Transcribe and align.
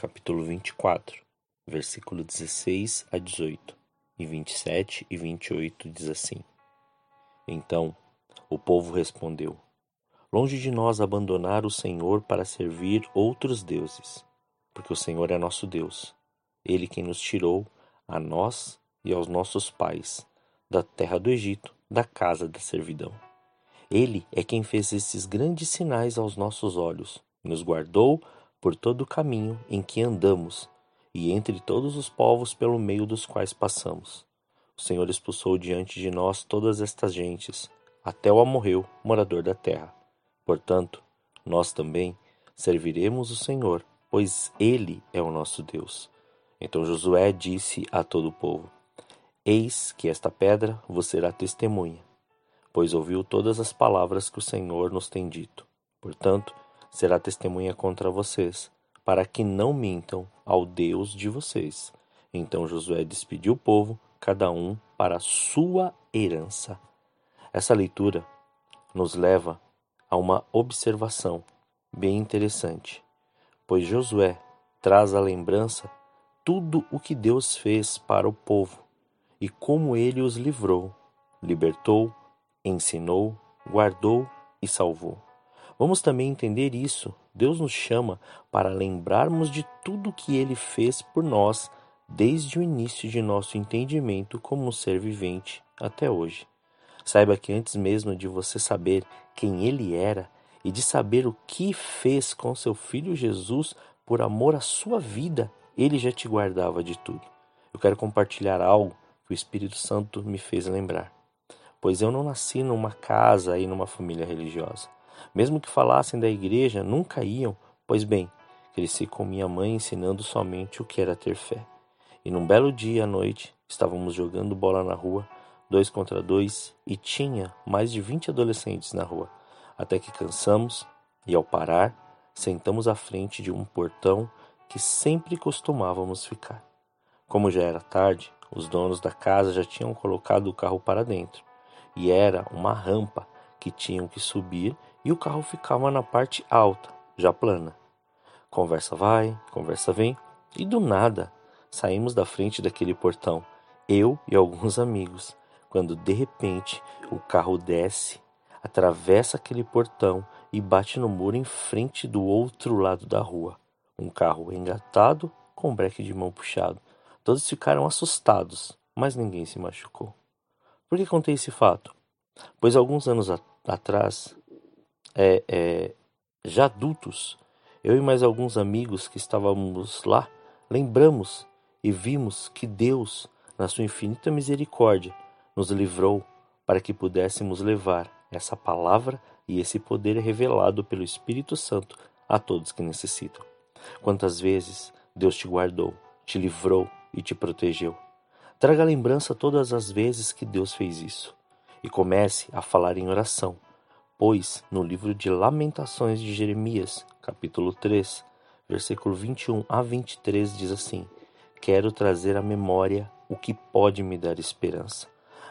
capítulo 0.00 0.42
24, 0.44 1.20
versículo 1.68 2.24
16 2.24 3.04
a 3.12 3.18
18, 3.18 3.76
e 4.18 4.24
27 4.24 5.06
e 5.10 5.14
28 5.14 5.90
diz 5.90 6.08
assim: 6.08 6.42
Então 7.46 7.94
o 8.48 8.58
povo 8.58 8.94
respondeu: 8.94 9.58
Longe 10.32 10.58
de 10.58 10.70
nós 10.70 11.02
abandonar 11.02 11.66
o 11.66 11.70
Senhor 11.70 12.22
para 12.22 12.46
servir 12.46 13.06
outros 13.12 13.62
deuses, 13.62 14.24
porque 14.72 14.90
o 14.90 14.96
Senhor 14.96 15.30
é 15.30 15.36
nosso 15.36 15.66
Deus, 15.66 16.14
ele 16.64 16.88
quem 16.88 17.04
nos 17.04 17.20
tirou, 17.20 17.66
a 18.08 18.18
nós 18.18 18.80
e 19.04 19.12
aos 19.12 19.28
nossos 19.28 19.70
pais, 19.70 20.26
da 20.70 20.82
terra 20.82 21.18
do 21.18 21.28
Egito, 21.28 21.74
da 21.90 22.04
casa 22.04 22.48
da 22.48 22.58
servidão. 22.58 23.12
Ele 23.90 24.26
é 24.32 24.42
quem 24.42 24.62
fez 24.62 24.94
esses 24.94 25.26
grandes 25.26 25.68
sinais 25.68 26.16
aos 26.16 26.38
nossos 26.38 26.78
olhos, 26.78 27.22
nos 27.44 27.62
guardou 27.62 28.22
por 28.60 28.76
todo 28.76 29.02
o 29.02 29.06
caminho 29.06 29.58
em 29.68 29.82
que 29.82 30.02
andamos 30.02 30.68
e 31.14 31.32
entre 31.32 31.58
todos 31.60 31.96
os 31.96 32.08
povos 32.08 32.54
pelo 32.54 32.78
meio 32.78 33.06
dos 33.06 33.26
quais 33.26 33.52
passamos. 33.52 34.24
O 34.76 34.82
Senhor 34.82 35.08
expulsou 35.08 35.58
diante 35.58 36.00
de 36.00 36.10
nós 36.10 36.44
todas 36.44 36.80
estas 36.80 37.12
gentes, 37.12 37.70
até 38.04 38.32
o 38.32 38.40
amorreu, 38.40 38.84
morador 39.02 39.42
da 39.42 39.54
terra. 39.54 39.94
Portanto, 40.44 41.02
nós 41.44 41.72
também 41.72 42.16
serviremos 42.54 43.30
o 43.30 43.36
Senhor, 43.36 43.84
pois 44.10 44.52
ele 44.58 45.02
é 45.12 45.20
o 45.20 45.30
nosso 45.30 45.62
Deus. 45.62 46.08
Então 46.60 46.84
Josué 46.84 47.32
disse 47.32 47.86
a 47.90 48.04
todo 48.04 48.28
o 48.28 48.32
povo: 48.32 48.70
Eis 49.44 49.92
que 49.92 50.08
esta 50.08 50.30
pedra 50.30 50.82
vos 50.88 51.06
será 51.06 51.32
testemunha 51.32 52.10
pois 52.72 52.94
ouviu 52.94 53.24
todas 53.24 53.58
as 53.58 53.72
palavras 53.72 54.30
que 54.30 54.38
o 54.38 54.42
Senhor 54.42 54.92
nos 54.92 55.08
tem 55.08 55.28
dito. 55.28 55.66
Portanto, 56.00 56.54
será 56.90 57.18
testemunha 57.18 57.74
contra 57.74 58.10
vocês, 58.10 58.70
para 59.04 59.24
que 59.24 59.44
não 59.44 59.72
mintam 59.72 60.26
ao 60.44 60.66
Deus 60.66 61.10
de 61.10 61.28
vocês. 61.28 61.92
Então 62.32 62.66
Josué 62.66 63.04
despediu 63.04 63.54
o 63.54 63.56
povo, 63.56 63.98
cada 64.18 64.50
um 64.50 64.76
para 64.96 65.16
a 65.16 65.20
sua 65.20 65.94
herança. 66.12 66.78
Essa 67.52 67.74
leitura 67.74 68.24
nos 68.94 69.14
leva 69.14 69.60
a 70.08 70.16
uma 70.16 70.44
observação 70.52 71.42
bem 71.92 72.16
interessante, 72.16 73.02
pois 73.66 73.86
Josué 73.86 74.38
traz 74.80 75.14
à 75.14 75.20
lembrança 75.20 75.90
tudo 76.44 76.84
o 76.90 76.98
que 76.98 77.14
Deus 77.14 77.56
fez 77.56 77.98
para 77.98 78.28
o 78.28 78.32
povo 78.32 78.82
e 79.40 79.48
como 79.48 79.96
ele 79.96 80.20
os 80.20 80.36
livrou, 80.36 80.94
libertou 81.42 82.14
ensinou, 82.64 83.36
guardou 83.68 84.28
e 84.60 84.68
salvou. 84.68 85.29
Vamos 85.80 86.02
também 86.02 86.28
entender 86.28 86.74
isso. 86.74 87.14
Deus 87.34 87.58
nos 87.58 87.72
chama 87.72 88.20
para 88.50 88.68
lembrarmos 88.68 89.50
de 89.50 89.66
tudo 89.82 90.12
que 90.12 90.36
Ele 90.36 90.54
fez 90.54 91.00
por 91.00 91.24
nós 91.24 91.70
desde 92.06 92.58
o 92.58 92.62
início 92.62 93.08
de 93.08 93.22
nosso 93.22 93.56
entendimento 93.56 94.38
como 94.38 94.66
um 94.66 94.72
ser 94.72 95.00
vivente 95.00 95.62
até 95.80 96.10
hoje. 96.10 96.46
Saiba 97.02 97.34
que 97.34 97.50
antes 97.50 97.76
mesmo 97.76 98.14
de 98.14 98.28
você 98.28 98.58
saber 98.58 99.04
quem 99.34 99.64
Ele 99.64 99.94
era 99.94 100.28
e 100.62 100.70
de 100.70 100.82
saber 100.82 101.26
o 101.26 101.34
que 101.46 101.72
fez 101.72 102.34
com 102.34 102.54
seu 102.54 102.74
Filho 102.74 103.16
Jesus 103.16 103.74
por 104.04 104.20
amor 104.20 104.54
à 104.54 104.60
sua 104.60 105.00
vida, 105.00 105.50
Ele 105.78 105.98
já 105.98 106.12
te 106.12 106.28
guardava 106.28 106.84
de 106.84 106.98
tudo. 106.98 107.22
Eu 107.72 107.80
quero 107.80 107.96
compartilhar 107.96 108.60
algo 108.60 108.94
que 109.26 109.32
o 109.32 109.34
Espírito 109.34 109.78
Santo 109.78 110.22
me 110.22 110.36
fez 110.36 110.66
lembrar 110.66 111.10
pois 111.80 112.02
eu 112.02 112.10
não 112.10 112.22
nasci 112.22 112.62
numa 112.62 112.92
casa 112.92 113.58
e 113.58 113.66
numa 113.66 113.86
família 113.86 114.26
religiosa. 114.26 114.88
Mesmo 115.34 115.60
que 115.60 115.68
falassem 115.68 116.18
da 116.18 116.28
igreja, 116.28 116.82
nunca 116.82 117.24
iam, 117.24 117.56
pois 117.86 118.04
bem, 118.04 118.30
cresci 118.74 119.06
com 119.06 119.24
minha 119.24 119.48
mãe 119.48 119.74
ensinando 119.74 120.22
somente 120.22 120.80
o 120.80 120.84
que 120.84 121.00
era 121.00 121.16
ter 121.16 121.34
fé. 121.34 121.64
E 122.24 122.30
num 122.30 122.46
belo 122.46 122.72
dia 122.72 123.04
à 123.04 123.06
noite, 123.06 123.54
estávamos 123.68 124.14
jogando 124.14 124.54
bola 124.54 124.84
na 124.84 124.94
rua, 124.94 125.26
dois 125.68 125.88
contra 125.88 126.22
dois, 126.22 126.74
e 126.86 126.96
tinha 126.96 127.54
mais 127.64 127.90
de 127.92 128.00
vinte 128.00 128.30
adolescentes 128.30 128.92
na 128.92 129.02
rua, 129.02 129.30
até 129.78 129.98
que 129.98 130.12
cansamos 130.12 130.86
e, 131.26 131.34
ao 131.34 131.44
parar, 131.44 131.94
sentamos 132.34 132.88
à 132.88 132.94
frente 132.94 133.42
de 133.42 133.50
um 133.50 133.64
portão 133.64 134.30
que 134.68 134.78
sempre 134.78 135.36
costumávamos 135.36 136.26
ficar. 136.26 136.64
Como 137.26 137.50
já 137.50 137.62
era 137.62 137.80
tarde, 137.80 138.32
os 138.50 138.68
donos 138.68 139.00
da 139.00 139.12
casa 139.12 139.52
já 139.52 139.64
tinham 139.64 139.94
colocado 139.94 140.48
o 140.48 140.54
carro 140.54 140.80
para 140.80 141.04
dentro 141.04 141.44
e 141.94 142.10
era 142.10 142.46
uma 142.50 142.72
rampa 142.72 143.26
que 143.60 143.70
tinham 143.70 144.08
que 144.08 144.18
subir 144.18 144.76
e 145.04 145.12
o 145.12 145.16
carro 145.16 145.42
ficava 145.42 145.90
na 145.90 146.02
parte 146.02 146.44
alta, 146.50 146.88
já 147.16 147.32
plana. 147.32 147.76
Conversa 148.50 148.96
vai, 148.96 149.38
conversa 149.52 149.92
vem, 149.92 150.16
e 150.56 150.64
do 150.64 150.80
nada 150.80 151.32
saímos 151.70 152.14
da 152.14 152.24
frente 152.24 152.60
daquele 152.60 152.94
portão, 152.94 153.44
eu 153.88 154.18
e 154.26 154.34
alguns 154.34 154.78
amigos, 154.78 155.36
quando 155.68 155.94
de 155.94 156.12
repente 156.12 156.82
o 157.10 157.18
carro 157.18 157.56
desce, 157.56 158.20
atravessa 158.62 159.36
aquele 159.36 159.62
portão 159.62 160.26
e 160.52 160.60
bate 160.60 160.98
no 160.98 161.08
muro 161.08 161.36
em 161.36 161.44
frente 161.44 162.08
do 162.08 162.22
outro 162.22 162.76
lado 162.76 163.06
da 163.06 163.20
rua. 163.20 163.56
Um 163.98 164.10
carro 164.10 164.52
engatado 164.52 165.30
com 165.54 165.74
breque 165.74 166.02
de 166.02 166.12
mão 166.12 166.32
puxado. 166.32 166.80
Todos 167.22 167.48
ficaram 167.48 167.86
assustados, 167.86 168.76
mas 168.96 169.14
ninguém 169.14 169.44
se 169.44 169.58
machucou. 169.58 170.12
Por 170.88 170.98
que 170.98 171.06
contei 171.06 171.34
esse 171.34 171.50
fato? 171.50 171.94
Pois 172.60 172.76
alguns 172.76 173.08
anos 173.08 173.30
atrás, 173.66 174.36
é, 175.14 175.42
é, 175.48 175.94
já 176.44 176.66
adultos, 176.66 177.38
eu 177.82 177.96
e 177.96 178.00
mais 178.00 178.22
alguns 178.22 178.58
amigos 178.58 179.08
que 179.08 179.16
estávamos 179.16 180.04
lá, 180.04 180.28
lembramos 180.70 181.46
e 181.82 181.90
vimos 181.90 182.50
que 182.50 182.66
Deus, 182.66 183.28
na 183.58 183.68
sua 183.68 183.84
infinita 183.84 184.30
misericórdia, 184.30 185.14
nos 185.56 185.70
livrou 185.70 186.24
para 186.66 186.80
que 186.80 186.92
pudéssemos 186.92 187.60
levar 187.60 188.10
essa 188.30 188.56
palavra 188.56 189.20
e 189.48 189.58
esse 189.58 189.78
poder 189.78 190.18
revelado 190.18 190.84
pelo 190.84 191.02
Espírito 191.02 191.56
Santo 191.56 191.96
a 192.28 192.38
todos 192.38 192.72
que 192.72 192.82
necessitam. 192.82 193.44
Quantas 194.02 194.38
vezes 194.38 194.92
Deus 195.16 195.36
te 195.36 195.48
guardou, 195.48 195.94
te 196.24 196.38
livrou 196.38 196.88
e 197.12 197.22
te 197.22 197.34
protegeu. 197.34 197.96
Traga 198.58 198.84
lembrança 198.84 199.34
todas 199.34 199.72
as 199.72 199.90
vezes 199.90 200.32
que 200.32 200.44
Deus 200.44 200.74
fez 200.74 201.00
isso 201.00 201.39
e 201.82 201.88
comece 201.88 202.48
a 202.52 202.60
falar 202.60 202.96
em 202.96 203.08
oração, 203.08 203.56
pois 204.18 204.62
no 204.70 204.82
livro 204.82 205.14
de 205.14 205.30
Lamentações 205.30 206.20
de 206.20 206.34
Jeremias, 206.34 207.06
capítulo 207.22 207.72
3, 207.72 208.24
versículo 208.68 209.14
21 209.14 209.64
a 209.68 209.82
23 209.82 210.56
diz 210.56 210.70
assim: 210.70 211.06
Quero 211.60 211.90
trazer 211.90 212.36
à 212.36 212.42
memória 212.42 213.10
o 213.28 213.36
que 213.36 213.54
pode 213.54 214.02
me 214.02 214.16
dar 214.16 214.38
esperança. 214.38 215.06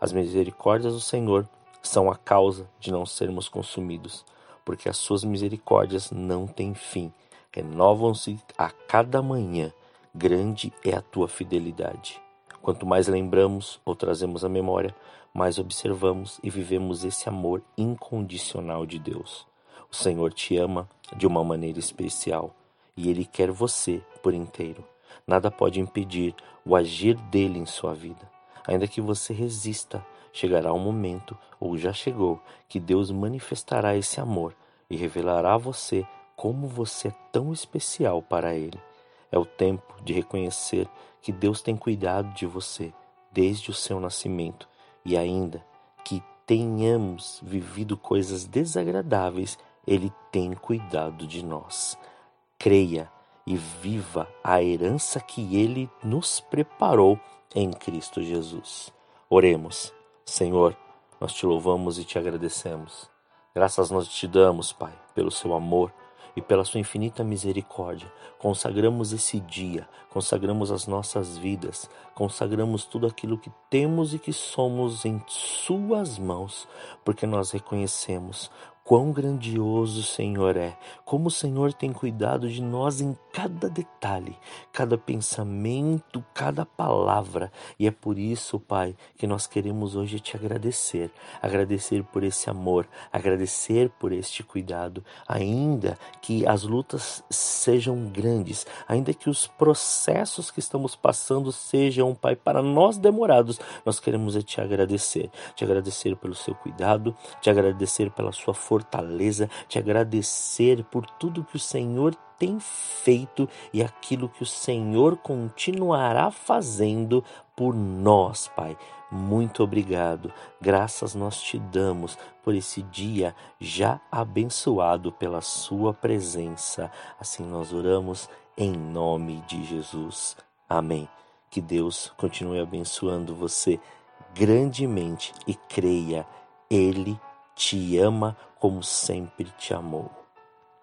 As 0.00 0.12
misericórdias 0.12 0.92
do 0.94 1.00
Senhor 1.00 1.48
são 1.82 2.10
a 2.10 2.16
causa 2.16 2.68
de 2.80 2.90
não 2.90 3.04
sermos 3.04 3.48
consumidos, 3.48 4.24
porque 4.64 4.88
as 4.88 4.96
suas 4.96 5.24
misericórdias 5.24 6.10
não 6.10 6.46
têm 6.46 6.74
fim, 6.74 7.12
renovam-se 7.52 8.38
a 8.56 8.70
cada 8.70 9.22
manhã. 9.22 9.72
Grande 10.14 10.72
é 10.84 10.94
a 10.94 11.02
tua 11.02 11.28
fidelidade. 11.28 12.23
Quanto 12.64 12.86
mais 12.86 13.08
lembramos 13.08 13.78
ou 13.84 13.94
trazemos 13.94 14.42
à 14.42 14.48
memória, 14.48 14.96
mais 15.34 15.58
observamos 15.58 16.40
e 16.42 16.48
vivemos 16.48 17.04
esse 17.04 17.28
amor 17.28 17.60
incondicional 17.76 18.86
de 18.86 18.98
Deus. 18.98 19.46
O 19.92 19.94
Senhor 19.94 20.32
te 20.32 20.56
ama 20.56 20.88
de 21.14 21.26
uma 21.26 21.44
maneira 21.44 21.78
especial 21.78 22.54
e 22.96 23.10
Ele 23.10 23.26
quer 23.26 23.50
você 23.50 24.00
por 24.22 24.32
inteiro. 24.32 24.82
Nada 25.26 25.50
pode 25.50 25.78
impedir 25.78 26.34
o 26.64 26.74
agir 26.74 27.16
dele 27.30 27.58
em 27.58 27.66
sua 27.66 27.92
vida. 27.92 28.26
Ainda 28.66 28.88
que 28.88 29.02
você 29.02 29.34
resista, 29.34 30.02
chegará 30.32 30.72
um 30.72 30.78
momento, 30.78 31.36
ou 31.60 31.76
já 31.76 31.92
chegou, 31.92 32.40
que 32.66 32.80
Deus 32.80 33.10
manifestará 33.10 33.94
esse 33.94 34.22
amor 34.22 34.54
e 34.88 34.96
revelará 34.96 35.52
a 35.52 35.58
você 35.58 36.06
como 36.34 36.66
você 36.66 37.08
é 37.08 37.14
tão 37.30 37.52
especial 37.52 38.22
para 38.22 38.54
Ele. 38.54 38.80
É 39.34 39.38
o 39.38 39.44
tempo 39.44 40.00
de 40.04 40.12
reconhecer 40.12 40.88
que 41.20 41.32
Deus 41.32 41.60
tem 41.60 41.76
cuidado 41.76 42.32
de 42.34 42.46
você 42.46 42.94
desde 43.32 43.68
o 43.68 43.74
seu 43.74 43.98
nascimento 43.98 44.68
e 45.04 45.16
ainda 45.16 45.66
que 46.04 46.22
tenhamos 46.46 47.40
vivido 47.42 47.96
coisas 47.96 48.44
desagradáveis, 48.44 49.58
Ele 49.84 50.12
tem 50.30 50.54
cuidado 50.54 51.26
de 51.26 51.44
nós. 51.44 51.98
Creia 52.56 53.10
e 53.44 53.56
viva 53.56 54.28
a 54.44 54.62
herança 54.62 55.18
que 55.18 55.56
Ele 55.56 55.90
nos 56.00 56.38
preparou 56.38 57.18
em 57.52 57.72
Cristo 57.72 58.22
Jesus. 58.22 58.92
Oremos, 59.28 59.92
Senhor, 60.24 60.76
nós 61.20 61.32
te 61.32 61.44
louvamos 61.44 61.98
e 61.98 62.04
te 62.04 62.20
agradecemos. 62.20 63.10
Graças 63.52 63.90
nós 63.90 64.06
te 64.06 64.28
damos, 64.28 64.72
Pai, 64.72 64.96
pelo 65.12 65.32
seu 65.32 65.54
amor 65.54 65.92
e 66.36 66.42
pela 66.42 66.64
sua 66.64 66.80
infinita 66.80 67.22
misericórdia. 67.22 68.10
Consagramos 68.38 69.12
esse 69.12 69.40
dia, 69.40 69.88
consagramos 70.10 70.70
as 70.70 70.86
nossas 70.86 71.36
vidas, 71.36 71.88
consagramos 72.14 72.84
tudo 72.84 73.06
aquilo 73.06 73.38
que 73.38 73.50
temos 73.70 74.14
e 74.14 74.18
que 74.18 74.32
somos 74.32 75.04
em 75.04 75.22
Suas 75.26 76.18
mãos, 76.18 76.68
porque 77.04 77.26
nós 77.26 77.50
reconhecemos 77.50 78.50
Quão 78.84 79.12
grandioso 79.12 80.00
o 80.00 80.02
Senhor 80.02 80.58
é, 80.58 80.76
como 81.06 81.28
o 81.28 81.30
Senhor 81.30 81.72
tem 81.72 81.90
cuidado 81.90 82.50
de 82.50 82.60
nós 82.60 83.00
em 83.00 83.16
cada 83.34 83.68
detalhe, 83.68 84.38
cada 84.72 84.96
pensamento, 84.96 86.24
cada 86.32 86.64
palavra. 86.64 87.50
E 87.76 87.84
é 87.84 87.90
por 87.90 88.16
isso, 88.16 88.60
Pai, 88.60 88.94
que 89.18 89.26
nós 89.26 89.44
queremos 89.44 89.96
hoje 89.96 90.20
te 90.20 90.36
agradecer. 90.36 91.10
Agradecer 91.42 92.04
por 92.04 92.22
esse 92.22 92.48
amor, 92.48 92.86
agradecer 93.12 93.90
por 93.98 94.12
este 94.12 94.44
cuidado, 94.44 95.04
ainda 95.26 95.98
que 96.22 96.46
as 96.46 96.62
lutas 96.62 97.24
sejam 97.28 98.06
grandes, 98.06 98.64
ainda 98.86 99.12
que 99.12 99.28
os 99.28 99.48
processos 99.48 100.52
que 100.52 100.60
estamos 100.60 100.94
passando 100.94 101.50
sejam, 101.50 102.14
Pai, 102.14 102.36
para 102.36 102.62
nós 102.62 102.98
demorados, 102.98 103.58
nós 103.84 103.98
queremos 103.98 104.36
te 104.44 104.60
agradecer. 104.60 105.28
Te 105.56 105.64
agradecer 105.64 106.14
pelo 106.14 106.36
seu 106.36 106.54
cuidado, 106.54 107.16
te 107.40 107.50
agradecer 107.50 108.12
pela 108.12 108.30
sua 108.30 108.54
fortaleza, 108.54 109.50
te 109.66 109.76
agradecer 109.76 110.84
por 110.84 111.04
tudo 111.04 111.42
que 111.42 111.56
o 111.56 111.60
Senhor 111.60 112.16
tem 112.38 112.58
feito 112.60 113.48
e 113.72 113.82
aquilo 113.82 114.28
que 114.28 114.42
o 114.42 114.46
Senhor 114.46 115.16
continuará 115.16 116.30
fazendo 116.30 117.24
por 117.56 117.74
nós, 117.74 118.48
Pai. 118.54 118.76
Muito 119.10 119.62
obrigado. 119.62 120.32
Graças 120.60 121.14
nós 121.14 121.40
te 121.40 121.58
damos 121.58 122.18
por 122.42 122.54
esse 122.54 122.82
dia 122.82 123.34
já 123.60 124.00
abençoado 124.10 125.12
pela 125.12 125.40
Sua 125.40 125.94
presença. 125.94 126.90
Assim 127.20 127.44
nós 127.44 127.72
oramos 127.72 128.28
em 128.56 128.72
nome 128.72 129.42
de 129.46 129.64
Jesus. 129.64 130.36
Amém. 130.68 131.08
Que 131.50 131.60
Deus 131.60 132.12
continue 132.16 132.58
abençoando 132.58 133.34
você 133.34 133.78
grandemente 134.34 135.32
e 135.46 135.54
creia, 135.54 136.26
Ele 136.68 137.18
te 137.54 137.96
ama 137.98 138.36
como 138.58 138.82
sempre 138.82 139.44
te 139.56 139.72
amou. 139.72 140.23